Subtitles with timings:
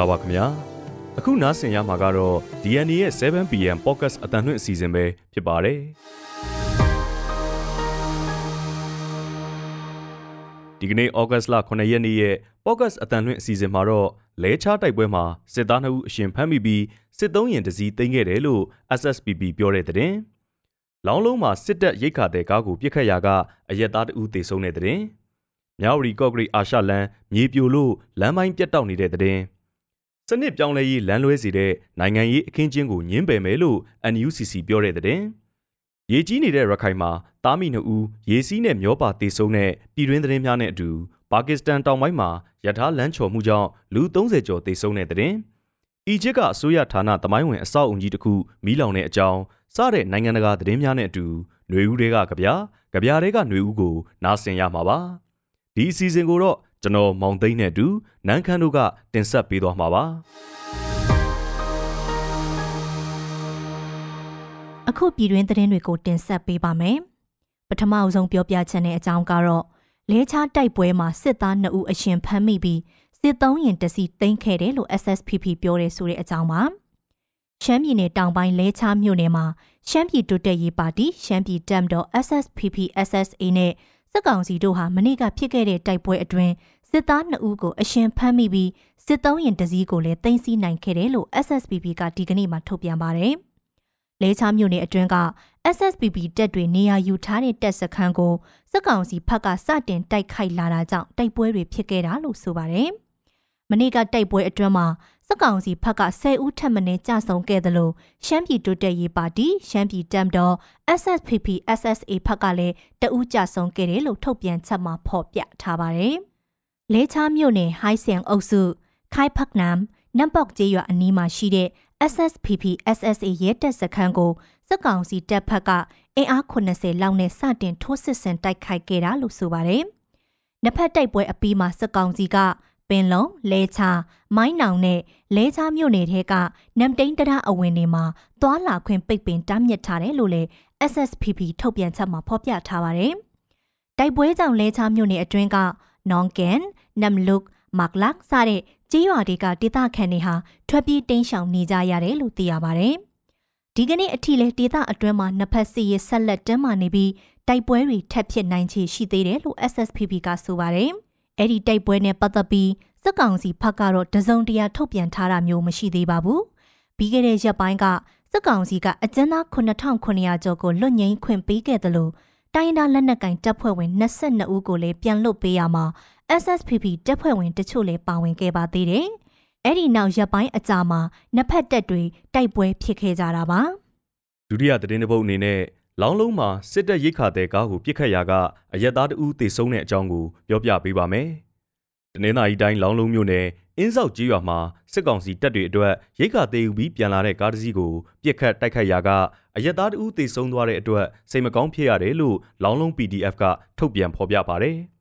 [0.00, 0.46] ္ဂလာပါခင်ဗျာ
[1.18, 5.78] အခုနားဆင်ရမှာကတော့ DNA ရဲ့ 7pm podcast အတန်လွင့်အစီအစဉ်ပဲဖြစ်ပါတယ်
[10.80, 12.34] ဒီကနေ့ဩဂတ်လ9ရက်နေ့ရဲ့
[12.64, 14.08] podcast အတန်လွင့်အစီအစဉ်မှာတော့
[14.42, 15.24] လဲချတိုက်ပွဲမှာ
[15.54, 16.82] စစ်သား2ဦးအရှင်ဖမ်းမိပြီး
[17.18, 18.62] စစ်သုံးရင်တစည်းသိမ်းခဲ့တယ်လို့
[19.00, 20.12] SSPP ပြောတဲ့တဲ့
[21.06, 23.28] လောင်းလုံးမှာစစ်တပ်ရိတ်ခါတဲ့ကားကိုပြစ်ခတ်ရာက
[23.70, 24.98] အရက်သားတဦးသေဆုံးတဲ့တဲ့
[25.80, 29.38] မြဝတီကော့ဂရိတ်အာရှလန်မြေပြိုလို့လမ်းပိုင်းပြတ်တောက်နေတဲ့တဲ့
[30.29, 33.79] စနစ်ပြောင်းလဲရေးလမ်းလွဲစေတဲ့နိုင်ငံရေးအခင်းကျင်းကိုညှင်းပယ်မယ်လို့
[34.13, 35.21] NUCC ပြောတဲ့တဲ့
[36.11, 37.11] ရေကြီးနေတဲ့ရခိုင်မှာ
[37.43, 40.89] တားမီနှစ်ဦးရေစီးနဲ့မျောပါတေဆုံးတဲ့ပြည်တွင်းသတင်းများနဲ့အတူ
[41.31, 42.29] ပါကစ္စတန်တောင်ပိုင်းမှာ
[42.65, 45.33] ရထားလမ်းချော်မှုကြောင့်လူ30ကျော်တေဆုံးတဲ့တဲ့
[46.07, 48.33] အီဂျစ်ကအစိုးရဌာနတမိုင်းဝင်အဆောက်အုံကြီးတစ်ခု
[48.65, 49.41] မီးလောင်တဲ့အကြောင်း
[49.75, 51.25] စတဲ့နိုင်ငံတကာသတင်းများနဲ့အတူ
[51.69, 52.47] ຫນွေဦးတွေကကြပြ
[52.93, 54.99] ကြပြတွေကຫນွေဦးကိုနားဆင်ရမှာပါ
[55.75, 57.86] ဒီအစီအစဉ်ကိုတော့ ကျွန်တော်မောင်သိန်းနဲ့အတူ
[58.26, 58.78] နန်းခမ်းတို့က
[59.12, 60.04] တင်ဆက်ပေးသွားမှာပါ
[64.88, 66.98] အခုပြည်တွင်းသတင်းတွေကိုတင်ဆက်ပေးပါမယ်
[67.68, 69.64] ပထမအဆုံးပြောပြချက်နဲ့အကြောင်းကတော့
[70.10, 72.80] လဲချတိုက်ပွဲမှာစစ်သား2ဦးအရှင်ဖမ်းမိပြီး
[73.20, 76.62] စစ်သုံးရင်တစီသိမ်းခဲ့တယ်လို့ SSPP ပြောတယ်ဆိုတဲ့အကြောင်းပါ
[77.62, 79.44] ရှမ်းပြည်နယ်တောင်ပိုင်းလဲချမြို့နယ်မှာ
[79.88, 82.76] ရှမ်းပြည်တိုးတက်ရေးပါတီရှမ်းပြည်တပ်မတော် SSPP
[83.08, 83.72] SSA နဲ့
[84.12, 86.52] စစ်ကောင်စီတို့ဟာမနေ့ကဖြစ်ခဲ့တဲ့တိုက်ပွဲအတွင်း
[86.90, 88.70] စစ်သား2ဦးကိုအရှင်ဖမ်းမိပြီး
[89.06, 93.34] စစ်သုံးရင်တစည်းကိုလည်းတင်စီနိုင်ခဲ့တယ်လို့ SSPP ကဒီကနေ့မှထုတ်ပြန်ပါတယ်။
[94.22, 95.16] လဲချမြို့နယ်အတွင်းက
[95.76, 98.34] SSPP တပ်တွေနေရာယူထားတဲ့တပ်စခန်းကို
[98.70, 102.88] စစ်ကောင်စီဘက်ကစတင်တိုက်ခိုက်လာတာကြောင့်တိုက်ပွဲတွေဖြစ်ခဲ့တာလို့ဆိုပါတယ်။
[103.70, 104.86] မနေ့ကတိုက်ပွဲအတွင်းမှာ
[105.30, 107.92] စစ်ကောင်စီဘက်က10ဦးထပ်မံကြဆုံခဲ့တယ်လို့
[108.26, 110.54] ရှမ်းပြည်တိုးတက်ရေးပါတီရှမ်းပြည်တပ်မတော်
[111.00, 116.16] SSPP SSA ဘက်ကလည်းတအူးကြဆုံခဲ့တယ်လို့ထုတ်ပြန်ချက်မှာဖော်ပြထားပါတယ်။
[116.92, 118.60] လဲချားမြို့နယ်ဟိုင်းဆန်အုပ်စု
[119.14, 119.78] ခိုင်ဖက်နမ်
[120.18, 121.68] နမ်ပေါက်ကျေးရွာအနီးမှာရှိတဲ့
[122.12, 122.64] SSPP
[122.96, 124.32] SSA ရဲတပ်စခန်းကို
[124.68, 125.70] စစ်ကောင်စီတပ်ဖက်က
[126.16, 129.84] အင်အား80လောက်နဲ့စတင်ထိုးစစ်ဆင်တိုက်ခိုက်ခဲ့တာလို့ဆိုပါတယ်။
[130.62, 132.36] နှစ်ဖက်တိုက်ပွဲအပြီးမှာစစ်ကောင်စီက
[132.90, 133.90] ပင်လုံလဲချာ
[134.36, 135.00] မိုင်းနောင်နဲ့
[135.36, 136.34] လဲချာမြို့နယ်ထဲက
[136.78, 138.04] နမ်တိန်တရအဝင်တွေမှာ
[138.40, 140.48] သွာလာခွင့်ပိတ်ပင်တားမြစ်ထားတယ်လို့လည်း
[140.90, 143.14] SSPP ထုတ်ပြန်ချက်မှာဖော်ပြထားပါတယ်။
[143.98, 145.56] တိုက်ပွဲကြောင့်လဲချာမြို့နယ်အတွင်းက
[146.10, 146.60] နောင်ကန်
[147.00, 147.44] နမ်လုတ်
[147.78, 148.60] မက်လက်စတဲ့
[148.92, 150.34] ကြေးရွာတွေကဒေသခံတွေဟာ
[150.68, 152.94] ထွက်ပြေးတိမ်းရှောင်နေကြရတယ်လို့သိရပါတယ်။
[153.76, 157.10] ဒီကနေ့အထိလဲဒေသအတွင်းမှာနှစ်ဖက်စီရဆက်လက်တင်းမာနေပြီး
[157.48, 160.92] တိုက်ပွဲတွေထပ်ဖြစ်နိုင်ခြေရှိသေးတယ်လို့ SSPP ကဆိုပါတယ်။
[161.40, 162.70] အဲ့ဒီတိုက်ပွဲနဲ့ပတ်သက်ပြီး
[163.02, 166.40] စစ်ကောင်စီဘက်ကတော့တစုံတရာထုတ်ပြန်ထားတာမျိုးမရှိသေးပါဘူး။
[166.96, 167.84] ပြီးခဲ့တဲ့ရက်ပိုင်းက
[168.32, 172.12] စစ်ကောင်စီကအကျဉ်းသား9900ကျော်ကိုလွတ်ငင်းခွင့်ပေးခဲ့တယ်လို့
[172.54, 175.84] တိုင်းဒေသလက်နက်ကင်တပ်ဖွဲ့ဝင်22ဦးကိုလည်းပြန်လွတ်ပေးရမှာ
[176.42, 179.06] SSPP တပ်ဖွဲ့ဝင်တချို့လည်းပါဝင်ခဲ့ပါသေးတယ်။
[179.64, 181.00] အဲ့ဒီနောက်ရက်ပိုင်းအကြာမှာ
[181.34, 182.02] နှစ်ဖက်တပ်တွေ
[182.34, 183.60] တိုက်ပွဲဖြစ်ခဲ့ကြတာပါ။
[184.50, 185.58] ဒုတိယသတင်းတစ်ပုဒ်အနေနဲ့
[186.00, 188.32] လောင်းလုံးမှာစစ်တပ်ရိတ်ခါတဲ့ကားကိုပြစ်ခတ်ရာက
[188.74, 191.28] အရက်သားတဦးသေဆုံးတဲ့အကြောင်းကိုပြောပြပေးပါမယ်။
[192.14, 193.46] တနင်္သာရီတိုင်းလောင်းလုံးမြို့နယ်
[193.78, 194.58] အင်းဆောက်ကြီးရွာမှာ
[194.92, 199.10] စစ်ကောင်စီတပ်တွေအတွက်ရိတ်ခါသေးယူပြီးပြန်လာတဲ့ကားတစ်စီးကိုပြစ်ခတ်တိုက်ခိုက်ရာက
[199.56, 203.44] အရက်သားတဦးသေဆုံးသွားတဲ့အတွက်စိတ်မကောင်းဖြစ်ရတယ်လို့လောင်းလုံး PDF က
[203.78, 204.76] ထုတ်ပြန်ဖော်ပြပါတယ်။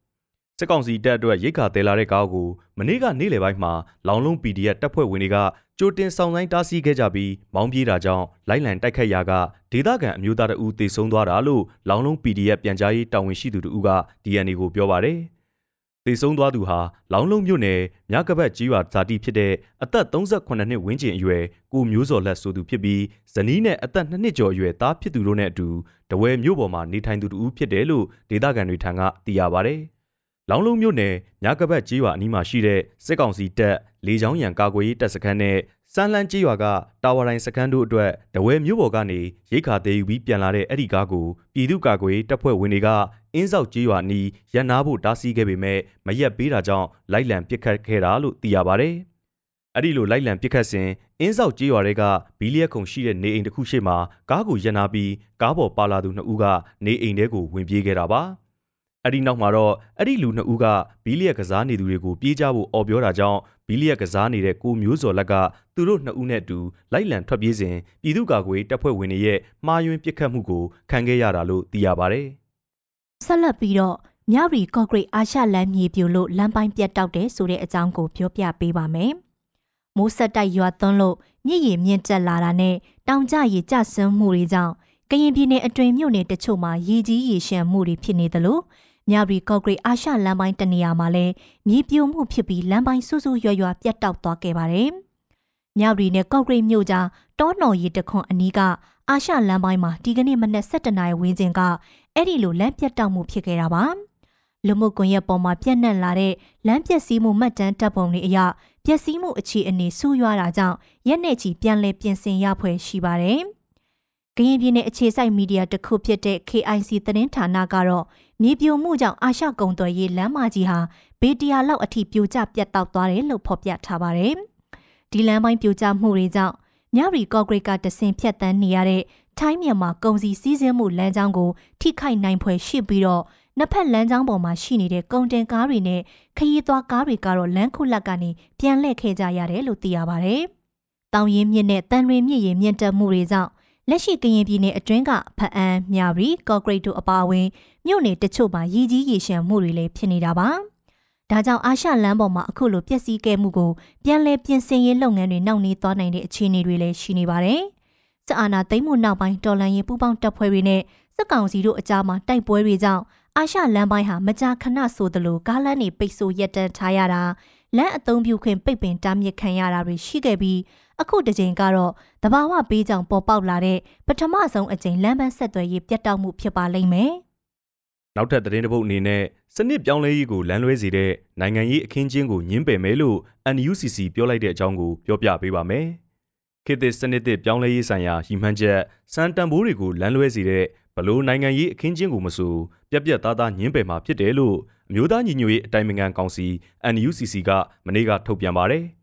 [0.62, 2.48] စစ်ကောင်စီတပ်အတွက်ရိတ်ခါတဲလာတဲ့ကားကို
[2.78, 3.74] မနေ့ကနေ့လယ်ပိုင်းမှာ
[4.08, 5.38] လောင်လုံး PDF တပ်ဖွဲ့ဝင်တွေက
[5.80, 9.32] ကြိုတင်ဆောင်ဆိုင်တားဆီးခဲ့ကြပြီးမောင်းပြေးတာကြောင့်လိုက်လံတိုက်ခိုက်ရာက
[9.72, 13.90] ဒေသခံအမျိုးသားတဦးတေဆုံးသွားတာလို့လောင်လုံး PDF ပြန်ကြားရေးတာဝန်ရှိသူတို့က
[14.24, 15.18] DNA ကိုပြောပါတယ်။
[16.06, 16.80] တေဆုံးသွားသူဟာ
[17.14, 17.80] လောင်လုံးမြို့နယ်
[18.12, 19.54] မြကပတ်ကြီးရွာဇာတိဖြစ်တဲ့
[19.84, 21.44] အသက်38နှစ်ဝန်းကျင်အရွယ်
[21.74, 23.02] ကိုမျိုးစော်လက်ဆိုသူဖြစ်ပြီး
[23.34, 25.68] ဇနီးနဲ့အသက်2နှစ်ကျော်အရွယ်သားဖြစ်သူတို့နဲ့အတူ
[26.12, 29.82] တဝဲမြို့ပေါ်မှာနေထိုင်သူတူဖြစ်တယ်လို့ဒေသခံတွေထံကသိရပါတယ်။
[30.50, 35.58] လောင်းလုံးမြို့နယ်မြကပတ်ကြီးရွာအနီးမှာရှိတဲ့စစ်ကောင်စီတပ်လေကြောင်းရန်ကာကွယ်ရေးတပ်စခန်းနဲ့
[35.94, 36.66] စမ်းလန်းကြီးရွာက
[37.04, 39.20] တာဝါတိုင်းစခန်းတို့အတွက်တဝဲမြို့ပေါ်ကနေ
[39.52, 42.90] ရိတ်ခါသေးယူပြီးပြန်လာတဲ့အဲ့ဒီကားကိုပြည်သူ့ကာကွယ်ရေးတပ်ဖွဲ့ဝင်တွေက
[43.34, 48.90] အင်းဆောက်ကြီးရွာနီးရန်နာဖို့တားဆီးခဲ့ပေမဲ့မရက်ပေးတာကြောင့်လိုက်လံပစ်ခတ်ခဲ့တာလို့သိရပါဗျ။
[49.76, 50.90] အဲ့ဒီလိုလိုက်လံပစ်ခတ်စဉ်
[51.20, 52.04] အင်းဆောက်ကြီးရွာတွေက
[52.40, 53.96] ဘီလီယက်ခုံရှိတဲ့နေအိမ်တစ်ခုရှိမှ
[54.30, 56.46] ကားကိုရန်နာပြီးကားပေါ်ပါလာသူနှစ်ဦးက
[56.86, 58.24] နေအိမ်ထဲကိုဝင်ပြေးခဲ့တာပါ။
[59.06, 60.66] အဲ့ဒီနောက်မှာတော့အဲ့ဒီလူနှစ်ဦးက
[61.06, 65.34] ဘီလီယက်ကစားနေသူတွေကိုပြေးကြဖို့အော်ပြောတာကြောင့်ဘီလီယက်ကစားနေတဲ့ကိုမျိုးစော်လက်က
[65.76, 66.60] သူတို့နှစ်ဦးနဲ့အတူ
[66.94, 72.22] လိုက်လံထွက်ပြေးစဉ်ပြည်သူ့ကာကွယ်တပ်ဖွဲ့ဝင်တွေရဲ့မှားယွင်းပစ်ခတ်မှုကိုခံခဲ့ရတာလို့သိရပါဗျ။
[73.26, 73.96] ဆက်လက်ပြီးတော့
[74.32, 79.12] မြရီကော့ဂရိတ်အာရှလမ်းမြေပြိုလို့လမ်းပိုင်းပြတ်တောက်တယ်ဆိုတဲ့အကြောင်းကိုပြောပြပေးပါမယ်။
[79.98, 81.16] မိုးဆက်တိုက်ရွာသွန်းလို့
[81.48, 82.76] မြစ်ရည်မြင့်တက်လာတာနဲ့
[83.08, 84.74] တောင်ကျရေကျဆင်းမှုတွေကြောင့်
[85.10, 88.60] ကရင်ပြည်နယ်အတွင်းမြို့နယ်တချို့မှာရေကြီးရေရှမ်းမှုတွေဖြစ်နေသလို
[89.10, 91.34] မြရီကော့ဂရိတ်အာရှလမ်းပိုင်းတနေရာမှာလည်း
[91.68, 94.90] မြေပြိုမှုဖြစ်ပြီးလမ်းပိုင်းဆူဆူရွရွပြတ်တောက်သွားခဲ့ပါတယ်။
[95.78, 97.08] မြရီနဲ့ကော့ဂရိတ်မြို့ကြား
[97.40, 98.60] တောနော်ရီတခွန်အနီးက
[99.10, 101.62] အာရှလမ်းပိုင်းမှာဒီကနေ့မနက်7:00နာရီဝန်းကျင်က
[102.16, 103.84] အဲ့ဒီလိုလမ်းပြတ်တောက်မှုဖြစ်ခဲ့တာပါ။
[104.66, 106.34] လူမှုကွန်ရက်ပေါ်မှာပြန့်နှံ့လာတဲ့
[106.68, 108.38] လမ်းပျက်စီးမှုမှတ်တမ်းတပ်ပုံတွေအရ
[108.86, 110.78] ပျက်စီးမှုအခြေအနေဆူရွားတာကြောင့်
[111.08, 113.42] ရက်နဲ့ချီပြန်လည်ပြင်ဆင်ရဖွယ်ရှိပါတယ်။
[114.38, 118.06] ကရင်ပြည်နယ်အခြေစိုက်မီဒီယာတစ်ခုဖြစ်တဲ့ KIC သတင်းဌာနကတော့
[118.44, 120.80] မြေပြိုမှုကြောင့်အာရှကုံသွယ်ရေးလမ်းမကြီးဟာ
[121.20, 124.34] ဘေးတရာလောက်အထိပြိုကျပြတ်တောက်သွားတယ်လို့ဖော်ပြထားပါတယ်။
[125.12, 126.56] ဒီလမ်းပိုင်းပြိုကျမှုတွေကြောင့်
[126.96, 129.04] မြရီကော့ဂရိတ်ကတဆင်ဖြတ်တန်းနေရတဲ့
[129.40, 131.50] ထိုင်းမြန်မာကုန်စည်စည်းစိမ်မှုလမ်းကြောင်းကို
[131.82, 133.24] ထိခိုက်နိုင်ဖွယ်ရှိပြီးတော့
[133.58, 136.02] နှစ်ဖက်လမ်းကြောင်းပေါ်မှာရှိနေတဲ့ကုန်တင်ကားတွေနဲ့
[136.38, 140.36] ခရီးသွားကားတွေကတော့လမ်းခုလက်ကနေပြန်လှည့်ခဲ့ကြရတယ်လို့သိရပါဗျ။
[141.14, 143.50] တောင်ရင်မြစ်နဲ့တန်ရွေမြစ်ရေမြင့်တက်မှုတွေကြောင့်
[143.90, 147.48] လက်ရှိကရင်ပြည်နယ်အတွင်းကဖအံမြရီကော့ဂရိတ်တို့အပါအဝင်
[147.86, 150.50] မြို့နယ်တချို့မှာရည်ကြီးရေရှမ်းမှုတွေလည်းဖြစ်နေတာပါ။
[151.30, 153.72] ဒါကြောင့်အာရှလမ်းပေါ်မှာအခုလိုပျက်စီးခဲ့မှုကို
[154.04, 157.62] ပြန်လည်ပြင်ဆင်ရေးလုပ်ငန်းတွေနှောင့်နှေးသွားနိုင်တဲ့အခြေအနေတွေလည်းရှိနေပါတယ်။
[158.28, 160.82] စစ်အာဏာသိမ်းမှုနောက်ပိုင်းတော်လှန်ရေးပူးပေါင်းတပ်ဖွဲ့တွေနဲ့
[161.16, 163.04] စစ်ကောင်စီတို့အကြားမှာတိုက်ပွဲတွေကြောင့်
[163.38, 167.24] အာရှလမ်းပိုင်းဟာမကြာခဏဆိုသလိုကားလမ်းတွေပိတ်ဆို့ရက်တန်းထားရတာ
[167.78, 170.60] လမ်းအသုံးပြုခွင့်ပိတ်ပင်တားမြစ်ခံရတာတွေရှိခဲ့ပြီး
[171.02, 171.92] အခုတစ်ချိန်ကတော့
[172.24, 177.12] တဘာဝပေးကြောင်ပေါ်ပေါက်လာတဲ့ပထမဆုံးအကြိမ်လမ်းပန်းဆက်သွယ်ရေးပြတ်တောက်မှုဖြစ်ပါလိမ့်မယ်။
[178.16, 179.24] နောက်ထပ်သတင်းတစ်ပုဒ်အနေနဲ့
[179.56, 183.18] စနစ်ပြောင်းလဲရေးကိုလမ်းလွဲစေတဲ့နိုင်ငံရေးအခင်းကျင်းကိုညှင်းပယ်မယ်လို့
[183.56, 185.86] NUCC ပြောလိုက်တဲ့အကြောင်းကိုပြောပြပေးပါမယ်။
[186.66, 188.80] ခေတ်သစ်စနစ်သစ်ပြောင်းလဲရေးဆိုင်ရာရည်မှန်းချက်
[189.14, 190.66] စံတန်ဖိုးတွေကိုလမ်းလွဲစေတဲ့
[190.96, 192.54] ဘလို့နိုင်ငံရေးအခင်းကျင်းကိုမဆို
[192.92, 194.58] ပြက်ပြက်သားသားညှင်းပယ်မှာဖြစ်တယ်လို့
[194.90, 196.48] အမျိုးသားညီညွတ်ရေးအတိုင်ပင်ခံကောင်စီ
[196.94, 197.50] NUCC က
[197.86, 198.84] မနေ့ကထုတ်ပြန်ပါတယ်။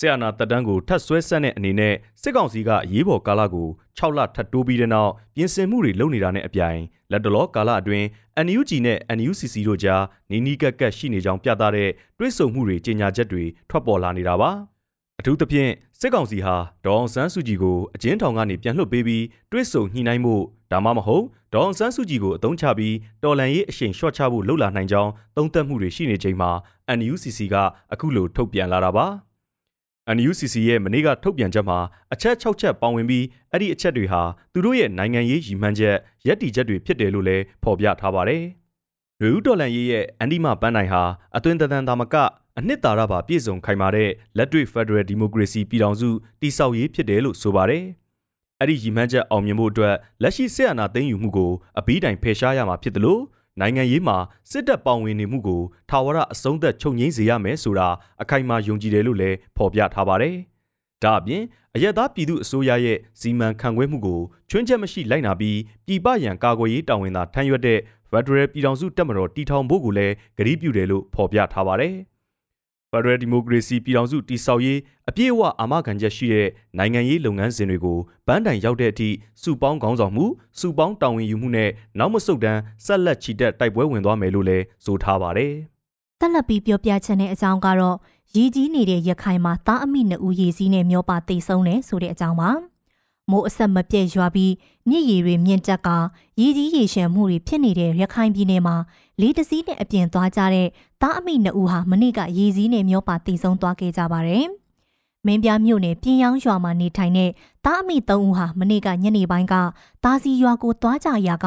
[0.00, 3.68] ဆီယနာတက်တန်းကိုထပ်ဆွဲဆက်တဲ့အနေနဲ့စစ်ကောင်စီကအရေးပေါ်ကာလကို
[3.98, 6.80] 6လထပ်တိုးပြီးတဲ့နောက်ပြင်ဆင်မှုတွေလုပ်နေတာနဲ့အပြိုင်
[7.10, 8.06] လက်တလောကာလအတွင်း
[8.46, 14.50] NUG နဲ့ NUCC တို့ကြားနီးနီးကပ်ကပ်ရှိနေကြောင်းပြသတဲ့တွဲဆုံမှုတွေကြေညာချက်တွေထွက်ပေါ်လာနေတာပါ။
[15.20, 15.70] အထူးသဖြင့်
[16.00, 20.34] စစ်ကောင်စီဟာဒေါအောင်ဆန်းစုကြည်ကိုအကျဉ်းထောင်ကနေပြန်လွှတ်ပေးပြီးတွစ်ဆုံညှိနှိုင်းမှု
[20.72, 26.50] ဒါမှမဟုတ်ဒေါအောင်ဆန်းစုကြည်ကိုအသုံးချပြီးတော်လန်ရေးအရှိန်လျှော့ချဖို့လှုပ်လာနိုင်ကြောင်းသုံးသပ်မှုတွေရှိနေချိန်မှာ
[26.98, 27.56] NUCC က
[27.92, 29.06] အခုလိုထုတ်ပြန်လာတာပါ
[30.16, 31.78] NUCC ရဲ့မနေ့ကထုတ်ပြန်ချက်မှာ
[32.12, 34.22] အချက်6ချက်ပါဝင်ပြီးအဲ့ဒီအချက်တွေဟာ
[34.52, 35.96] သူတို့ရဲ့နိုင်ငံရေးရည်မှန်းချက်
[36.26, 38.42] ရည်တည်ချက်တွေဖြစ်တယ်လို့လည်းဖော်ပြထားပါတယ်။
[39.20, 41.02] လူဦးတော်လန်ရေးရဲ့အန်ဒီမာပန်းနိုင်ဟာ
[41.36, 42.14] အသွင်သဏ္ဍာန်သာမက
[42.58, 46.10] အနှစ်သာရပါပြည့်စုံခိုင်မာတဲ့လက်တွေ့ Federal Democracy ပြည်ထောင်စု
[46.40, 47.84] တည်ဆောက်ရေးဖြစ်တယ်လို့ဆိုပါတယ်။
[48.60, 53.22] အဲ့ဒီရည်မှန်းချက်အောင်မြင်မှုအတွက်လက်ရှိဆက်အာဏာသိမ်းယူမှုကိုအပြီးတိုင်ဖယ်ရှားရမှာဖြစ်တယ်လို့
[53.60, 54.16] နိုင်ငံရေးမှာ
[54.50, 57.88] စစ်တပ်ပောင်ဝင်နေမှုကိုထာဝရအဆုံးသက်ချုပ်ငိမ့်စေရမယ်ဆိုတာ
[58.22, 60.34] အခိုင်အမာယုံကြည်တယ်လို့လည်းဖော်ပြထားပါတယ်။
[61.02, 61.42] ဒါအပြင်
[61.74, 64.20] အယက်သားပြည်သူအစိုးရရဲ့စီမံခန့်ခွဲမှုကို
[64.50, 67.78] ချွင်းချက်မရှိလိုက်နာပြီးပြည်ပရန်ကာကွယ်ရေးတာဝန်သာထမ်းရွက်တဲ့
[68.10, 71.94] Federal ပြည်ထောင်စုတပ်မတော်တည်ထောင်ဖို့ကိုလည်းကတိပြုတယ်လို့ဖော်ပြထားပါတယ်။
[72.92, 74.78] ဖက်ဒရယ်ဒီမိုကရေစီပြည်ထောင်စုတည်ဆောက်ရေး
[75.08, 76.48] အပြည့်အဝအာမခံချက်ရှိတဲ့
[76.78, 79.08] နိုင်ငံရေးလုပ်ငန်းစဉ်တွေကိုဗန်းတိုင်ရောက်တဲ့အထိ
[79.42, 80.24] စုပေါင်းခေါင်းဆောင်မှု
[80.60, 85.52] စုပေါင်းတာဝန်ယူမှုနဲ့နောက်မဆုတ်တမ်းဆက်လက်ချီတက်တိုက်ပွဲဝင်သွားမယ်လို့လည်းဆိုထားပါတယ်။
[86.20, 87.96] ဆက်လက်ပြီးပြောပြချင်တဲ့အကြောင်းကတော့
[88.34, 92.50] ရည်ကြီးနေတဲ့ရခိုင်မှာသားအမိနှစ်ဦးရည်စည်းနဲ့မျောပါတိတ်ဆုံးတယ်ဆိုတဲ့အကြောင်းပါ။
[93.30, 94.52] မိုးအဆက်မပြတ်ရွာပြီး
[94.88, 95.88] မြစ်ရည်တွေမြင့်တက်က
[96.40, 98.76] ရည်ကြီးရေရှမ်းမှုတွေဖြစ်နေတဲ့ရခိုင်ပြည်နယ်မှာ
[99.20, 100.68] လေးတစည်းနဲ့အပြင်သွားကြတဲ့
[101.02, 104.46] သားအမိနှစ်ဦးဟာမနေ့ကရည်စည်းနဲ့မျောပါတည်ဆုံးသွားခဲ့ကြပါတယ်။
[105.26, 107.30] မင်းပြမြို့နယ်ပြင်ယောင်းရွာမှာနေထိုင်တဲ့
[107.64, 109.54] သားအမိသုံးဦးဟာမနေ့ကညနေပိုင်းက
[110.04, 111.46] သားစီရွာကိုသွားကြရာက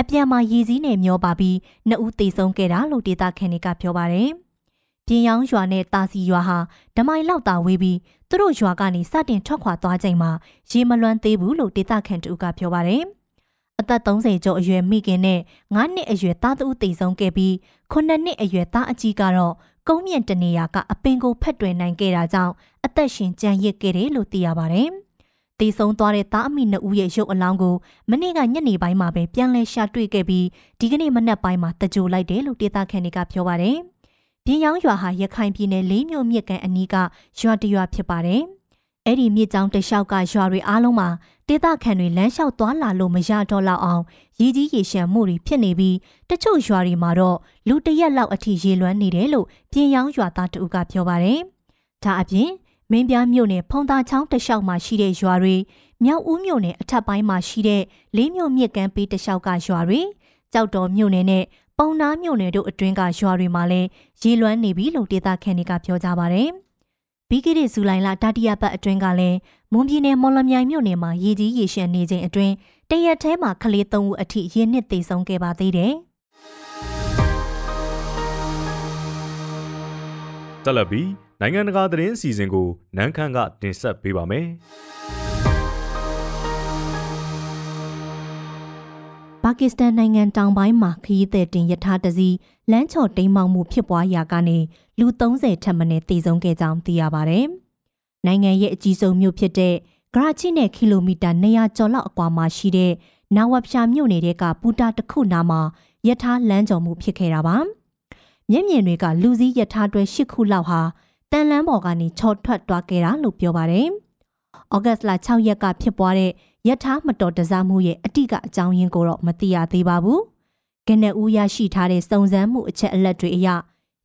[0.00, 1.56] အပြန်မှာရည်စည်းနဲ့မျောပါပြီး
[1.88, 4.30] နှစ်ဦးတည်ဆုံးခဲ့တာလို့ဒေသခံတွေကပြောပါတယ်။
[5.08, 6.58] ပြင်ယောင်းရွာနဲ့တာစီရွာဟာ
[6.96, 7.98] ဓမိုင်လောက်သာဝေးပြီး
[8.28, 10.30] သူတို့ရွာကနေစတင်ထွက်ခွာသွားချိန်မှာ
[10.70, 13.02] ရေမလွမ်းသေးဘူးလို့ဒေသခံတူကပြောပါတယ်။
[13.80, 15.40] အသက်30ကျော်အရွယ်မိခင်နဲ့
[15.74, 17.52] 9နှစ်အရွယ်သားသူတိတ်ဆုံးခဲ့ပြီး
[17.92, 19.54] 9နှစ်အရွယ်သားအကြီးကတော့
[19.88, 22.52] ကုန်းမြင့်တနေရာကအပင်ကိုဖက်တွယ်နိုင်ခဲ့တာကြောင့်
[22.84, 24.88] အသက်ရှင်ကြံရစ်ခဲ့တယ်လို့သိရပါတယ်။
[25.58, 27.74] တည်ဆုံးသွားတဲ့သားအမိနှစ်ဦးရဲ့ရုပ်အလောင်းကို
[28.10, 30.46] မနေ့ကညနေပိုင်းမှာပဲပြန်လည်ရှာတွေ့ခဲ့ပြီး
[30.78, 33.78] ဒီကနေ့မနက်ပိုင်းမှာတကြိုလိုက်တယ်လို့ဒေသခံတွေကပြောပါတယ်။
[34.44, 36.94] ပြင်းရောင်းရွာဟာရခိုင်ပြည်နယ်လေးမြို့မြစ်ကန်အနီးက
[37.38, 38.42] ရွာတရွာဖြစ်ပါတယ်။
[39.06, 41.08] အဲ့ဒီမြစ်ကြောင်းတလျှောက်ကရွာတွေအားလုံးမှာ
[41.48, 44.02] ဒေသခံတွေလမ်းလျှောက်သွားလာလို့မရတော့လောက်အောင်
[44.38, 45.96] ရည်ကြီးရေရှမ်းမှုတွေဖြစ်နေပြီး
[46.28, 51.40] တချို့ရွာတွေမှာတော့လူတရက်လောက်အထိရေလွှမ်းနေတယ်လို့ပြင်းရောင်းရွာသားတဦးကပြောပါတယ်။
[52.04, 52.50] ဒါအပြင်
[52.90, 55.56] မင်းပြားမြို့နယ်ဖုံသားချောင်းတလျှောက်မှာရှိတဲ့ရွာတွေ
[56.04, 57.82] မြောက်ဦးမြို့နယ်အထက်ပိုင်းမှာရှိတဲ့
[58.16, 60.00] လေးမြို့မြစ်ကမ်းပေးတလျှောက်ကရွာတွေ
[60.52, 61.44] ကြောက်တော်မြို့နယ်နဲ့
[61.78, 63.88] ပုံနာမြို့နယ်တို့အတွင်းကရွာတွေမှာလည်း
[64.22, 66.42] ရေလွှမ်းနေပြီလို့ဒေသခံတွေကပြောကြပါဗျ။
[67.28, 69.38] ပြီးခဲ့တဲ့ဇူလိုင်လတတိယပတ်အတွင်းကလည်း
[69.72, 72.54] မွန်ပြည်နယ်မော်လမြိုင်မြို့နယ်မှာရေကြီးရေရှမ်းနေခြင်းအတွင်း
[72.90, 75.92] တရက်ထဲမှာကလေး၃ဦးအထိရေနစ်သေဆုံးခဲ့ပါသေးတယ်။
[80.64, 81.02] တလဘီ
[81.40, 84.46] နိုင်ငံတကာသတင်းအစီအစဉ်ကိုနန်းခမ်းကတင်ဆက်ပေးပါမယ်။
[89.50, 92.28] ပါကစ္စတန်နိုင်ငံတောင်ပိုင်းမှာခရီးသည်တင်ယထာတစီ
[92.70, 94.58] လမ်းချော်တိမ်မောင်မှုဖြစ်ပွားရာကနေ
[94.98, 97.40] လူ30ထပ်မံတည်ဆုံးခဲ့ကြောင်းသိရပါဗျ။
[98.26, 99.74] နိုင်ငံရဲ့အကြီးဆုံးမြို့ဖြစ်တဲ့
[100.14, 102.92] ဂရာချီနဲ့ကီလိုမီတာ200ကျော်လောက်အကွာမှာရှိတဲ့
[103.36, 105.60] နာဝပ်ရှာမြို့နယ်ကပူတာတစ်ခုနာမှာ
[106.06, 107.56] ယထာလမ်းကျော်မှုဖြစ်ခဲ့တာပါ။
[108.50, 110.80] မျက်မြင်တွေကလူစည်းယထာတွဲ၈ခုလောက်ဟာ
[111.32, 113.88] တန်လန်းပေါ်ကနေချော်ထွက်သွားခဲ့တာလို့ပြောပါတယ်။
[114.74, 116.32] ဩဂတ်လ6ရက်ကဖြစ်ပွားတဲ့
[116.68, 120.20] ယထာမတော်တစားမှုရဲ့အတိကအကြောင်းရင်းကိုတော့မသိရသေးပါဘူး။
[120.88, 123.48] ကနဦးရရှိထားတဲ့စုံစမ်းမှုအချက်အလက်တွေအရ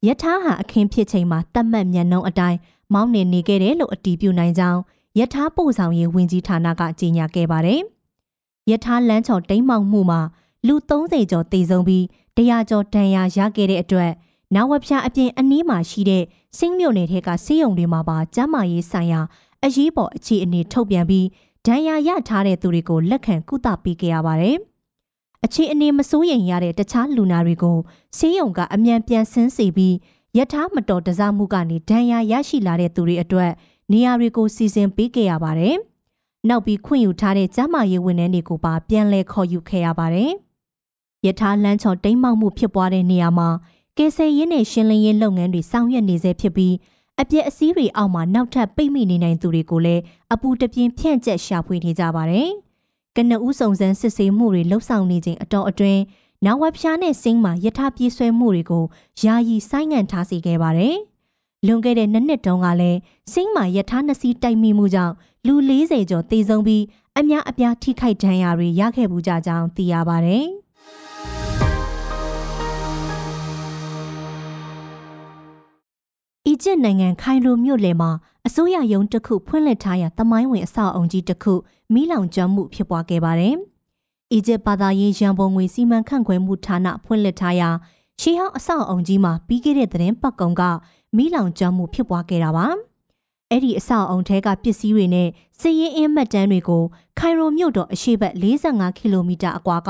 [0.08, 2.58] ယထာဟာအခင်းဖြစ်ချိန်မှာတတ်မှတ်မျက်နှုံးအတိုင်း
[2.94, 4.80] မောင်းနေနေခဲ့တယ်လို့အတည်ပြုနိုင်ကြောင်း
[5.20, 7.82] ယထာပို့ဆောင်ရေးဝန်ကြီးဌာနကကြေညာခဲ့ပါတယ်။
[8.70, 10.22] ယထာလမ်းချော်တိမ်းမောက်မှုမှာ
[10.68, 12.04] လူ30ကျော်သေဆုံးပြီး
[12.38, 14.12] 100ကျော်ဒဏ်ရာရခဲ့တဲ့အတွက်
[14.56, 16.24] နောက်ဝပြအပြင်အနီးမှာရှိတဲ့
[16.58, 19.22] စင်းမြို့နယ်ထဲကဆေးရုံတွေမှာပါကျန်းမာရေးဆိုင်ရာ
[19.64, 21.26] အရေးပေါ်အခြေအနေထုတ်ပြန်ပြီး
[21.68, 24.58] ဒဏ်ရာရထားတဲ့သူတွေကိုလက်ခံကုသပေးခဲ့ရပါတယ်။
[25.46, 27.78] အခြေအနေမစိုးရိမ်ရတဲ့တခြားလူနာတွေကို
[28.18, 29.96] ဆေးရုံကအမြန်ပြန်ဆင်းစေပြီး
[30.38, 33.52] ယထာမတော်တစားမှုကနေဒဏ်ရာရရှိလာတဲ့သူတွေအတွက်
[33.92, 35.76] နေရာတွေကိုစီစဉ်ပေးခဲ့ရပါတယ်။
[36.50, 40.32] နောက်ပြီးခွင့်ယူထားတဲ့ကျန်းမာရေးဝန်ထမ်းတွေကိုပါပြန်လည်ခေါ်ယူခဲ့ရပါတယ်။
[41.26, 43.50] ယထာလမ်းချော်တိမ်းမောက်မှုဖြစ်ပွားတဲ့နေရာမှာ
[43.98, 46.74] ကယ်ဆယ်ရေးနဲ့ရှင်းလင်းရေးလုပ်ငန်းတွေဆောင်ရွက်နေဆဲဖြစ်ပြီး
[47.24, 50.02] အပြက်အစည်းတွေအောက်မှာနောက်ထပ်ပိတ်မိနေနိုင်သူတွေကိုလည်း
[50.34, 52.50] အပူတပြင်းဖြန့်ကျက်ရှာဖွေနေကြပါတယ်။
[53.16, 56.02] ကနဦးစုံစမ်းစစ်ဆေးမှုတွေလှုပ်ဆောင်နေခြင်းအတော်အတွင်း
[56.46, 58.86] နောက်ဝက်ဖြားနဲ့စင်းမှာယထာပြေးဆွဲမှုတွေကို
[59.24, 60.96] ယာယီဆိုင်းငံ့ထားစေခဲ့ပါတယ်။
[61.66, 63.00] လွန်ခဲ့တဲ့နှစ်နှစ်တုန်းကလည်း
[63.34, 65.14] စင်းမှာယထာနှစ်စီးတိုက်မိမှုကြောင့်
[65.48, 66.84] လူ40ကျော်သေဆုံးပြီး
[67.20, 70.48] အများအပြားထိခိုက်ဒဏ်ရာတွေရခဲ့မှုကြကြောင်းသိရပါတယ်။
[76.64, 78.12] အီဂျစ်နိုင်ငံခိုင်ရိုမြို့လယ်မှာ
[78.48, 81.54] အစိုးရရုံးတစ်ခုဖွင့်လှစ်ထားရာတမိုင်းဝင်အဆောက်အုံကြီးတစ်ခု
[81.94, 83.56] မိလောင်ကျွမ်းမှုဖြစ်ပွားခဲ့ပါတယ်။
[84.32, 87.70] အီဂျစ်ဘာသာရေးရန်ပုံငွေစီမံခန့်ခွဲမှုဌာနဖွင့်လှစ်ထားရာ
[88.22, 90.62] ရှေးဟောင်းအဆောက်အုံကြီးမှာပြီးခဲ့တဲ့သတင်းပတ်ကုံက
[91.18, 92.66] မိလောင်ကျွမ်းမှုဖြစ်ပွားခဲ့တာပါ။
[93.50, 95.30] အဲ့ဒီအဆောက်အုံထဲကပစ္စည်းတွေနဲ့
[95.60, 96.84] စစ်ရေးအင်းမှတ်တမ်းတွေကို
[97.20, 99.90] ခိုင်ရိုမြို့တော်အရှေ့ဘက်45ကီလိုမီတာအကွာက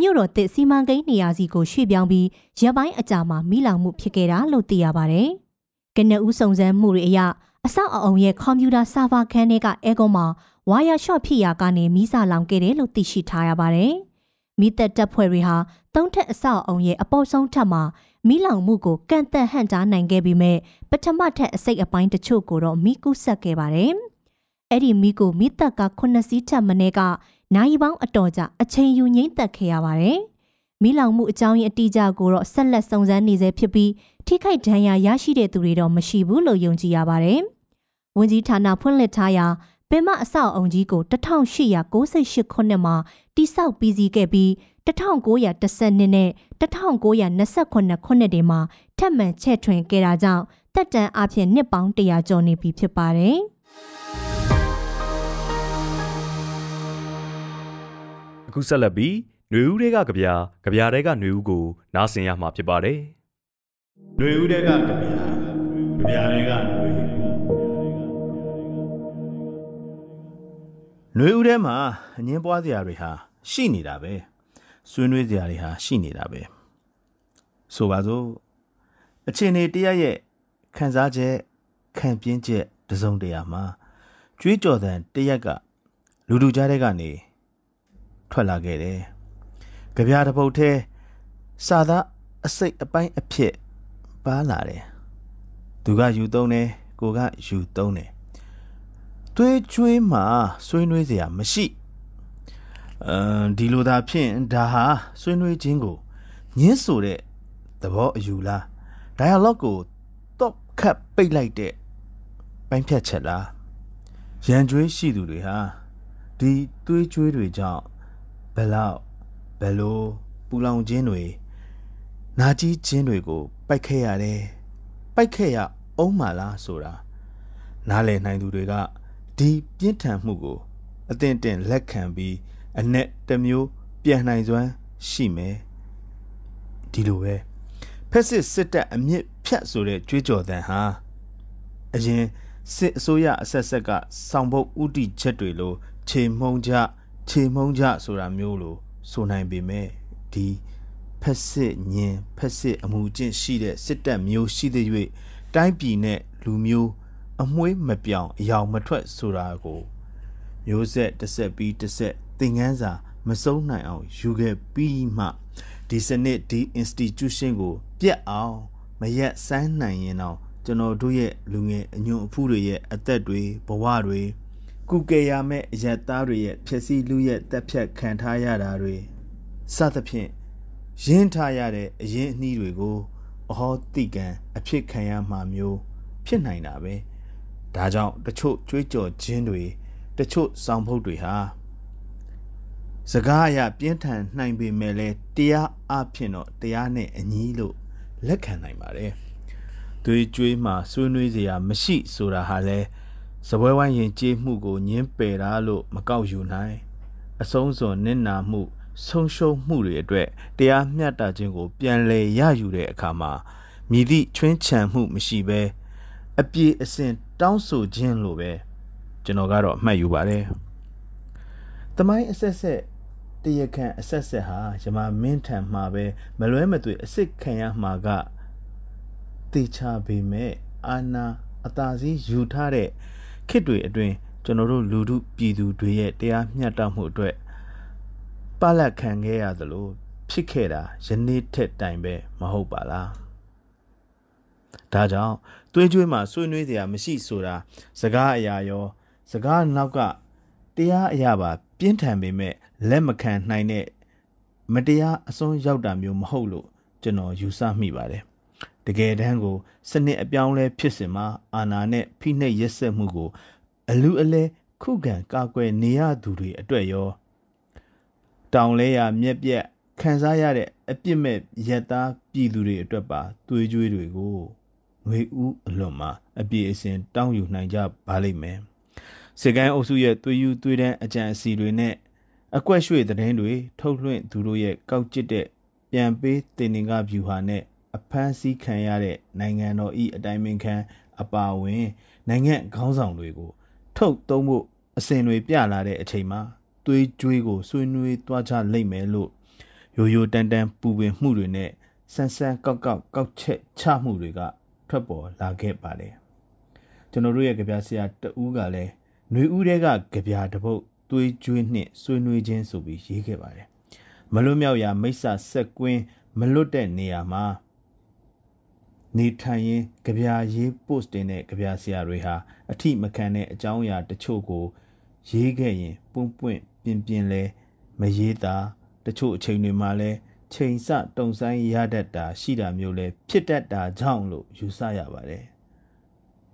[0.00, 2.26] မြို့တော်တစ်စီမံကိန်းနေရာစီကိုရွှေ့ပြောင်းပြီး
[2.60, 5.30] ရပ်ပိုင်းအကြာမှာမိလောင်မှုဖြစ်ခဲ့တာလို့သိရပါတယ်။
[5.96, 7.20] ကနဦးစုံစမ်းမှုတွေအရ
[7.66, 10.26] အဆောက်အအုံရဲ့ကွန်ပျူတာဆာဗာခန်းထဲကအဲကွန်မှာ
[10.70, 13.92] ဝါယာရှော့ဖြစ်ရာကနေမီးစာလောင်ခဲ့တယ်လို့သိရှိထားရပါတယ်။
[14.60, 15.56] မီးသက်တပ်ဖွဲ့တွေဟာ
[15.94, 17.82] သုံးထက်အဆောက်အုံရဲ့အပေါ်ဆုံးထပ်မှာ
[18.28, 20.58] မီးလောင်မှုကိုကန့်သက်ဟန့်တားနိုင်ခဲ့ပေမဲ့
[20.90, 23.92] ပထမထက်အစိတ်အပိုင်းတချို့ကိုတော့မီးကူးဆက်ခဲ့ပါတယ်။
[24.70, 27.00] အဲ့ဒီမီးကိုမီးသက်က9စီးထက်မနည်းက
[27.54, 30.18] နိုင်ပေါင်းအတော်ကြာအချိန်ယူငိမ့်သက်ခဲ့ရပါတယ်။
[30.82, 33.90] မီးလောင်မှုအကြောင်းရင်းအတိအကျကိုတော့ဆက်လက်စုံစမ်းနေဆဲဖြစ်ပြီး
[34.26, 37.40] ထိခိုက်ဒဏ်ရာရရှိတဲ့သူတွေတော့မရှိဘူးလို့ယုံကြည်ရပါတယ်။
[38.18, 39.46] ဝန်ကြီးဌာနဖွင့်လှစ်ထားရာ
[39.90, 42.94] ပင်မအဆောက်အုံကြီးကို1898ခုနှစ်မှာ
[43.36, 44.50] တိစောက်ပြီးစီးခဲ့ပြီး
[44.86, 46.28] 1912နဲ့
[46.60, 48.60] 1929ခုနှစ်တွေမှာ
[48.98, 50.44] ထပ်မံချဲ့ထွင်ခဲ့တာကြောင့်
[50.74, 53.36] တက်တန်အဖြစ်နှစ်ပေါင်း100ကျော်နေပြီဖြစ်ပါတယ်။
[58.48, 59.14] အခုဆက်လက်ပြီး
[59.51, 60.33] ຫນွေဦးတွေကကြပြာ
[60.63, 61.63] ကြပြာတွေကຫນွေဦးကို
[61.95, 62.97] နားဆင်ရမှာဖြစ်ပါတယ်။
[64.17, 65.15] ຫນွေဦးတဲ့ကကြပြာ
[65.99, 66.89] ကြပြာတွေကຫນွေ
[71.15, 71.75] ຫນွေဦးထဲမှာ
[72.17, 73.11] အငင်းပွားစရာတွေဟာ
[73.51, 74.13] ရှိနေတာပဲ
[74.91, 76.41] ဆွေးနွေးစရာတွေဟာရှိနေတာပဲ
[77.75, 78.25] ဆိုပါစို့
[79.27, 80.15] အချင်းနေတရရဲ့
[80.77, 81.33] ခံစားချက်
[81.97, 83.63] ခံပြင်းချက်တစုံတရာမှာ
[84.41, 85.47] ကြွေးကြော်သံတရက်က
[86.27, 87.11] လူလူကြားတဲ့ကနေ
[88.31, 88.99] ထွက်လာခဲ့တယ်။
[89.96, 90.70] ကြပြားတစ်ပုတ်ထဲ
[91.66, 92.04] စာသား
[92.46, 93.54] အစိတ်အပိုင်းအဖြစ်
[94.24, 94.82] ပါလာတယ်
[95.84, 96.68] သူကယူသုံးတယ်
[97.00, 98.10] ကိုကယူသုံးတယ်
[99.36, 100.24] သွေးချွေးမှာ
[100.66, 101.66] ဆွေးနွေးစရာမရှိ
[103.06, 104.84] အမ်ဒီလိုသာဖြင့်ဒါဟာ
[105.20, 105.96] ဆွေးနွေးခြင်းကို
[106.58, 107.18] ညှင်းဆိုတဲ့
[107.82, 108.62] သဘောအယူလား
[109.18, 109.78] dialogue ကို
[110.38, 111.72] top ခတ်ပိတ်လိုက်တဲ့
[112.68, 113.46] ပိုင်းဖြတ်ချက်လား
[114.46, 115.56] ရန်ကြွေးရှိသူတွေဟာ
[116.38, 116.52] ဒီ
[116.86, 117.82] သွေးကြွေးတွေကြောင့်
[118.54, 118.98] ဘယ်လောက်
[119.60, 120.00] ဘယ်လို
[120.48, 121.22] ပူလောင်ခြင်းတွေ
[122.40, 124.40] နာကြီးခြင်းတွေကိုပိုက်ခဲ့ရတယ်
[125.14, 125.58] ပိုက်ခဲ့ရ
[125.98, 126.94] အောင်မလားဆိုတာ
[127.88, 128.74] နားလည်နိုင်သူတွေက
[129.38, 130.58] ဒီပြင်းထန်မှုကို
[131.10, 132.36] အသင့်တင်လက်ခံပြီး
[132.78, 132.94] အ내
[133.28, 133.66] တစ်မျိုး
[134.02, 134.68] ပြန်နိုင်စွမ်း
[135.08, 135.56] ရှိမယ်
[136.92, 137.34] ဒီလိုပဲ
[138.10, 140.80] ဖက်စစ်စစ်တပ်အမြင့်ဖြတ်ဆိုတဲ့ကြွေးကြော်သံဟာ
[141.94, 142.24] အရင်
[142.74, 143.90] စစ်အစိုးရအဆက်ဆက်က
[144.28, 145.72] ဆောင်ပုတ်ဥတီချက်တွေလို
[146.08, 146.70] ခြေမှုံကြ
[147.28, 148.76] ခြေမှုံကြဆိုတာမျိုးလို
[149.10, 149.86] ဆိုနိုင်ပေမဲ့
[150.32, 150.46] ဒီ
[151.22, 154.86] ဖက်စစ်ညင်ဖက်စစ်အမှုကျင့်ရှိတဲ့စစ်တပ်မျိုးရှိတဲ့၍
[155.54, 156.90] တိုင်းပြည်နဲ့လူမျိုး
[157.42, 159.80] အမွှေးမပြောင်အယောင်မထွက်ဆိုတာကို
[160.66, 162.92] မျိုးဆက်တစ်ဆက်ပြီးတစ်ဆက်သင်ခန်းစာ
[163.28, 165.26] မဆုံးနိုင်အောင်ယူခဲ့ပြီးမှ
[165.88, 168.56] ဒီစနစ်ဒီ institution ကို ပြတ်အောင်
[169.00, 174.22] မရက်စမ်းနိုင်ရင်တော့ကျွန်တော်တို့ရဲ့လူငယ်အညွန့်အဖူးတွေရဲ့အသက်တွေဘဝတွေ
[174.92, 178.96] ကုကေရမဲ့အရက်သားတွေရဲ့ဖြစ်စီလူရဲ့တက်ဖြတ်ခံထားရတာတွေ
[179.74, 180.30] စသဖြင့်
[181.04, 182.96] ရင်းထားရတဲ့အရင်အနှီးတွေကို
[183.50, 185.78] အဟောတိကံအဖြစ်ခံရမှာမျိုး
[186.26, 186.94] ဖြစ်နိုင်တာပဲ
[187.74, 189.62] ဒါကြောင့်တချို့ကြွေးကြော်ခြင်းတွေ
[190.18, 191.36] တချို့ဆောင်ဖုတ်တွေဟာ
[193.10, 197.74] စကားအရပြင်းထန်နိုင်ပေမဲ့လည်းတရားအဖြစ်တော့တရားနဲ့အညီလို့
[198.26, 199.12] လက်ခံနိုင်ပါတယ်။
[200.04, 202.78] သွေးကြွေးမှဆွေးနွေးစရာမရှိဆိုတာဟာလဲ
[203.48, 206.76] စပွဲဝိုင်းရင်ကြေးမှုကိုညင်းပယ်တာလို့မကောက်ယူနိုင်
[207.42, 208.62] အဆုံးစွန်နစ်နာမှု
[209.06, 210.28] ဆုံးရှုံးမှုတွေအတွက်
[210.58, 213.32] တရားမျှတခြင်းကို ပြန်လည်ရယူတဲ့အခါမှာ
[213.90, 215.60] မြည်သည့်ချွင်းချံမှုမရှိဘဲ
[216.40, 218.50] အပြေအစဉ်တောင်းဆိုခြင်းလို့ပဲ
[219.24, 220.44] ကျွန်တော်ကတော့အမှတ်ယူပါတယ်။
[221.96, 222.80] တမိုင်းအဆက်ဆက်
[223.44, 226.04] တရခန့်အဆက်ဆက်ဟာယမမင်းထံမှာပဲ
[226.38, 228.08] မလွဲမသွေအစ်စ်ခံရမှာက
[229.52, 230.52] တေချာပေမဲ့
[230.88, 231.26] အာနာ
[231.66, 232.88] အသာစီးယူထားတဲ့
[233.50, 234.14] ခေတ်တွေအတွင်း
[234.44, 237.34] ကျွန်တော်တို့လူထုပြည်သူတွေရဲ့တရားမျှတမှုအတွက်
[238.60, 239.86] ပလက်ခံခဲ့ရသလို
[240.30, 243.08] ဖြစ်ခဲ့တာယနေ့ထက်တိုင်ပဲမဟုတ်ပါလား
[244.92, 245.36] ဒါကြောင့်
[245.72, 247.54] သွေးကြွေးမှာဆွေးနွေးစရာမရှိဆိုတာ
[248.00, 248.84] စကားအရာရော
[249.32, 249.98] စကားနောက်က
[250.76, 252.54] တရားအရာပါပြင်းထန်ပေမဲ့
[252.88, 253.86] လက်မခံနိုင်တဲ့
[254.74, 256.66] မတရားအစွန်းရောက်တာမျိုးမဟုတ်လို့
[257.02, 258.22] ကျွန်တော်ယူဆမိပါတယ်
[258.86, 259.56] တကယ်တမ်းကို
[259.90, 263.28] စနစ်အပြောင်းလဲဖြစ်စဉ်မှာအာဏာနဲ့ဖိနှိပ်ရက်စက်မှုကို
[263.90, 264.42] အလူအလဲ
[264.82, 267.08] ခုခံကာကွယ်နေရသူတွေအတွက်ရော
[268.52, 269.64] တောင်လဲရမြက်ပြက်
[270.00, 274.36] ခံစားရတဲ့အပြစ်မဲ့ရက်သားပြည်သူတွေအတွက်ပါသွေးကြွေးတွေကို
[275.08, 278.58] ငွေဥအလွန်မှာအပြည့်အစင်တောင်းယူနိုင်ကြပါလိမ့်မယ်
[279.40, 281.94] စေကိုင်းအုပ်စုရဲ့သွေးယူသွေးတန်းအကြံအစီတွေနဲ့
[282.56, 285.46] အကွက်ရွှေသတင်းတွေထုတ်လွှင့်သူတို့ရဲ့ကောက်ကျစ်တဲ့
[285.90, 287.62] ပြန်ပေးတင်နေကဗျူဟာနဲ့
[287.96, 290.74] အဖမ်းဆီးခံရတဲ့နိုင်ငံတော်ဤအတိုင်းပင်ခံ
[291.20, 291.86] အပါဝင်
[292.28, 293.50] နိုင်ငံခေါင်းဆောင်တွေကို
[293.96, 294.64] ထုတ်သုံးဖို့
[294.98, 296.40] အစဉ်တွေပြလာတဲ့အချိန်မှာ
[296.86, 299.30] သွေးကြွေးကိုဆွေးနွေးသွားကြလိမ့်မယ်လို့
[299.96, 301.70] ရိုးရိုးတန်တန်ပူပင်မှုတွေနဲ့
[302.14, 304.40] ဆန်းဆန်းကောက်ကောက်ကောက်ချက်ချမှုတွေက
[304.88, 306.14] ထွက်ပေါ်လာခဲ့ပါတယ်
[307.10, 308.90] ကျွန်တော်တို့ရဲ့ကြပြဆရာတဦးကလည်း
[309.32, 313.66] ຫນွေဦးတဲ့ကကြပြတပုတ်သွေးကြွေးနှင့်ဆွေးနွေးခြင်းဆိုပြီးရေးခဲ့ပါတယ်
[314.34, 316.00] မလွတ်မြောက်ရာမိစ္ဆာဆက်ကွင်း
[316.38, 317.44] မလွတ်တဲ့နေရာမှာ
[319.18, 322.34] နေထိုင်ရင်ကြပြရေး post တင်တဲ့ကြပြဆရာတွေဟာ
[322.72, 324.64] အထိမခံတဲ့အကြောင်းအရာတချို့ကို
[325.30, 327.42] ရေးခဲ့ရင်ပွန့်ပွန့်ပြင်းပြင်းလဲ
[328.00, 328.56] မရေးတာ
[329.06, 330.10] တချို့အချိန်တွေမှာလဲ
[330.54, 335.44] ချိန်ဆတုံဆိုင်ရတတ်တာ ရှိတာမျိုးလဲဖြစ်တတ်တာကြောင့်လို့ယူဆရပါတယ်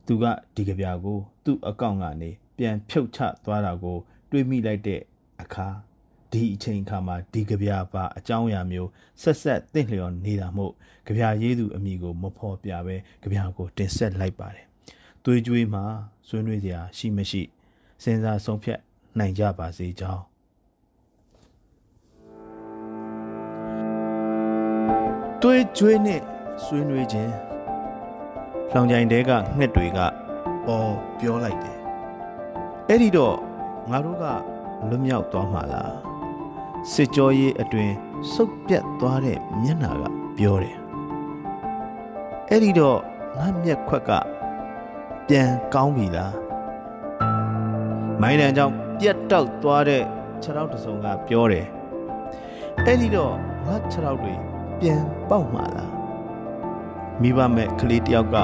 [0.06, 3.98] သူကဒီကြပြကို သူ့အကောင့်ကနေပြန်ဖြုတ်ချသွားတာကို
[4.30, 5.00] တွေးမိလိုက်တဲ့
[5.42, 5.68] အခါ
[6.32, 8.90] ဒီအချိန်အခါမှာဒီကြပြပါအကြောင်းအရာမျိုး
[9.22, 10.72] ဆက်ဆက်တင့်လျော်နေတာမို့
[11.06, 14.66] ကြပြရေးသူအမိကိုမဖော်ပြပဲကြပြကိုတင်ဆက်လိုက်ပါတယ်
[15.24, 15.84] သွေးကြွေးမှာ
[16.28, 17.42] ဆွေးနွေးစရာရှိမရှိ
[18.02, 18.80] စဉ်းစားဆုံးဖြတ်
[19.18, 20.22] နိုင်ကြပါစေကြောင်း
[25.42, 26.20] သွေးကြွေးနဲ့
[26.64, 27.32] ဆွေးနွေးခြင်း
[28.72, 29.98] လောင်ကြိုင်တဲကငှက်တွေက
[30.68, 31.78] အော်ပြောလိုက်တယ်
[32.88, 33.36] အဲ့ဒီတော့
[33.90, 34.24] ငါတို့က
[34.88, 36.15] လွတ်မြောက်သွားမှာလား
[36.92, 37.92] စစ်ကြောရေးအတွင်
[38.32, 40.02] စုပ်ပြတ်သွားတဲ့မျက်နာက
[40.36, 40.76] ပြောတယ်
[42.50, 42.98] အဲ့ဒီတော့
[43.36, 44.10] ငါမျက်ခွက်က
[45.28, 46.34] ပြန်ကောင်းပြီလား
[48.20, 50.02] မိုင်းတန်ကြောင့်ပြတ်တောက်သွားတဲ့
[50.42, 51.66] ခြေထောက်တစ်စုံကပြောတယ်
[52.84, 53.34] အဲ့ဒီတော့
[53.66, 54.34] ငါခြေထောက်တွေ
[54.80, 55.92] ပြန်ပေါက်မှာလား
[57.20, 58.36] မိဘမဲ့ကလေးတယောက်က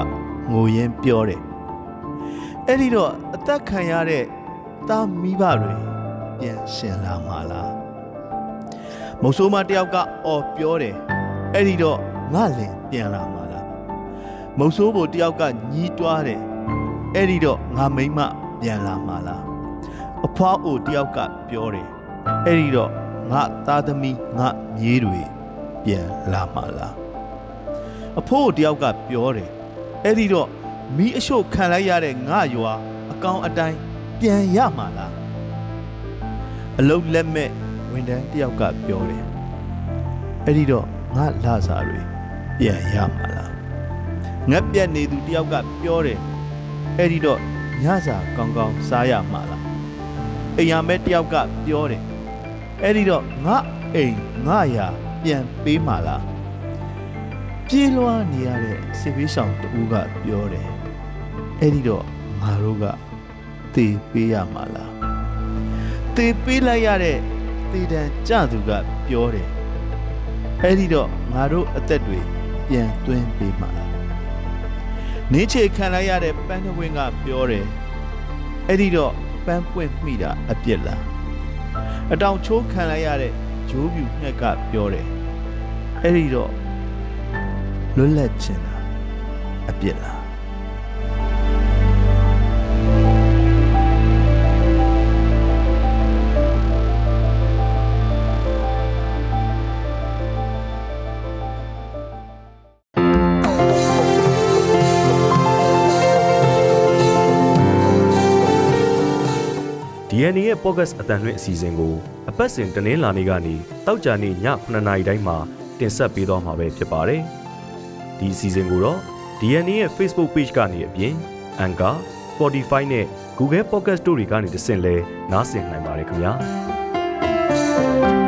[0.51, 1.41] ငိုရင်းပြောတယ်
[2.67, 4.23] အဲ့ဒီတော့အသက်ခံရတဲ့
[4.89, 5.73] သားမိဘတွေ
[6.39, 7.82] ပြန်ရှင်လာမှာလား
[9.23, 10.95] မုတ်ဆိုးမတယောက်ကအော်ပြောတယ်
[11.53, 11.99] အဲ့ဒီတော့
[12.33, 13.67] ငါလင်ပြန်လာမှာလား
[14.57, 16.41] မုတ်ဆိုးဘိုတယောက်ကညီးတွားတယ်
[17.15, 18.19] အဲ့ဒီတော့ငါမိမ
[18.59, 19.43] ပြန်လာမှာလား
[20.25, 21.87] အဖွားအိုတယောက်ကပြောတယ်
[22.45, 22.91] အဲ့ဒီတော့
[23.31, 25.21] ငါသားသမီးငါမြေးတွေ
[25.83, 26.95] ပြန်လာမှာလား
[28.19, 29.49] အဖိုးတယောက်ကပြောတယ်
[30.03, 30.47] အဲ့ဒီတော့
[30.97, 32.73] မီးအရှို့ခံလိုက်ရတဲ့ငါရွာ
[33.11, 33.77] အကောင်အတိုင်း
[34.19, 35.13] ပြန်ရမှာလား
[36.79, 37.49] အလုတ်လက်မဲ့
[37.93, 39.23] ဝန်တန်းတယောက်ကပြောတယ်
[40.45, 42.01] အဲ့ဒီတော့ငါလာစားတွေ
[42.59, 43.51] ပြန်ရမှာလား
[44.49, 46.19] ငက်ပြက်နေသူတယောက်ကပြောတယ်
[46.97, 47.39] အဲ့ဒီတော့
[47.83, 49.63] ညစာကောင်းကောင်းစားရမှာလား
[50.57, 52.03] အိမ်ရမဲတယောက်ကပြောတယ်
[52.81, 53.57] အဲ့ဒီတော့ငါ
[53.95, 54.87] အိမ်ငါရာ
[55.23, 56.23] ပြန်ပေးမှာလား
[57.67, 60.67] ပြေးလွှားနေရတဲ့စေဘေးရှောင်တူကပြောတယ်
[61.59, 62.05] အဲ့ဒီတော့
[62.41, 62.85] ငါတို့က
[63.75, 64.91] တေးပေးရမှာလား
[66.15, 67.17] တေးပေးလိုက်ရတဲ့
[67.73, 68.71] တေးတန်ကြသူက
[69.07, 69.49] ပြောတယ်
[70.61, 72.19] အဲ့ဒီတော့ငါတို့အသက်တွေ
[72.67, 73.91] ပြန်သွင်းပေးမှာလား
[75.33, 77.65] နေချေခံလိုက်ရတဲ့ပန်းတဝင်းကပြောတယ်
[78.67, 79.13] အဲ့ဒီတော့
[79.45, 81.03] ပန်းပွင့်မိတာအပြစ်လား
[82.11, 83.33] အတောင်ချိုးခံလိုက်ရတဲ့
[83.69, 85.07] ဂျိုးပြူငှက်ကပြောတယ်
[86.01, 86.51] အဲ့ဒီတော့
[87.95, 88.81] လွတ်လပ်ခြင်းလား
[89.69, 90.22] အပြစ်လား
[110.15, 111.93] DNA ရဲ့ podcast အတန်လွင့်အစီအစဉ်ကို
[112.29, 115.37] အပတ်စဉ်တင်းလာနေကနေတောက်ကြနေည9:00နာရီတိုင်းမှာ
[115.79, 117.21] တင်ဆက်ပေးသွားမှာပဲဖြစ်ပါတယ်။
[118.19, 118.99] ဒီအစီအစဉ်ကိုတော့
[119.41, 121.13] DNA ရဲ့ Facebook Page ကနေအပြင်
[121.65, 121.95] Anchor,
[122.31, 123.05] Spotify နဲ့
[123.37, 124.95] Google Podcast တို့တွေကနေတဆင့်လဲ
[125.31, 126.33] နားဆင်နိုင်ပါတယ်ခင်ဗျာ။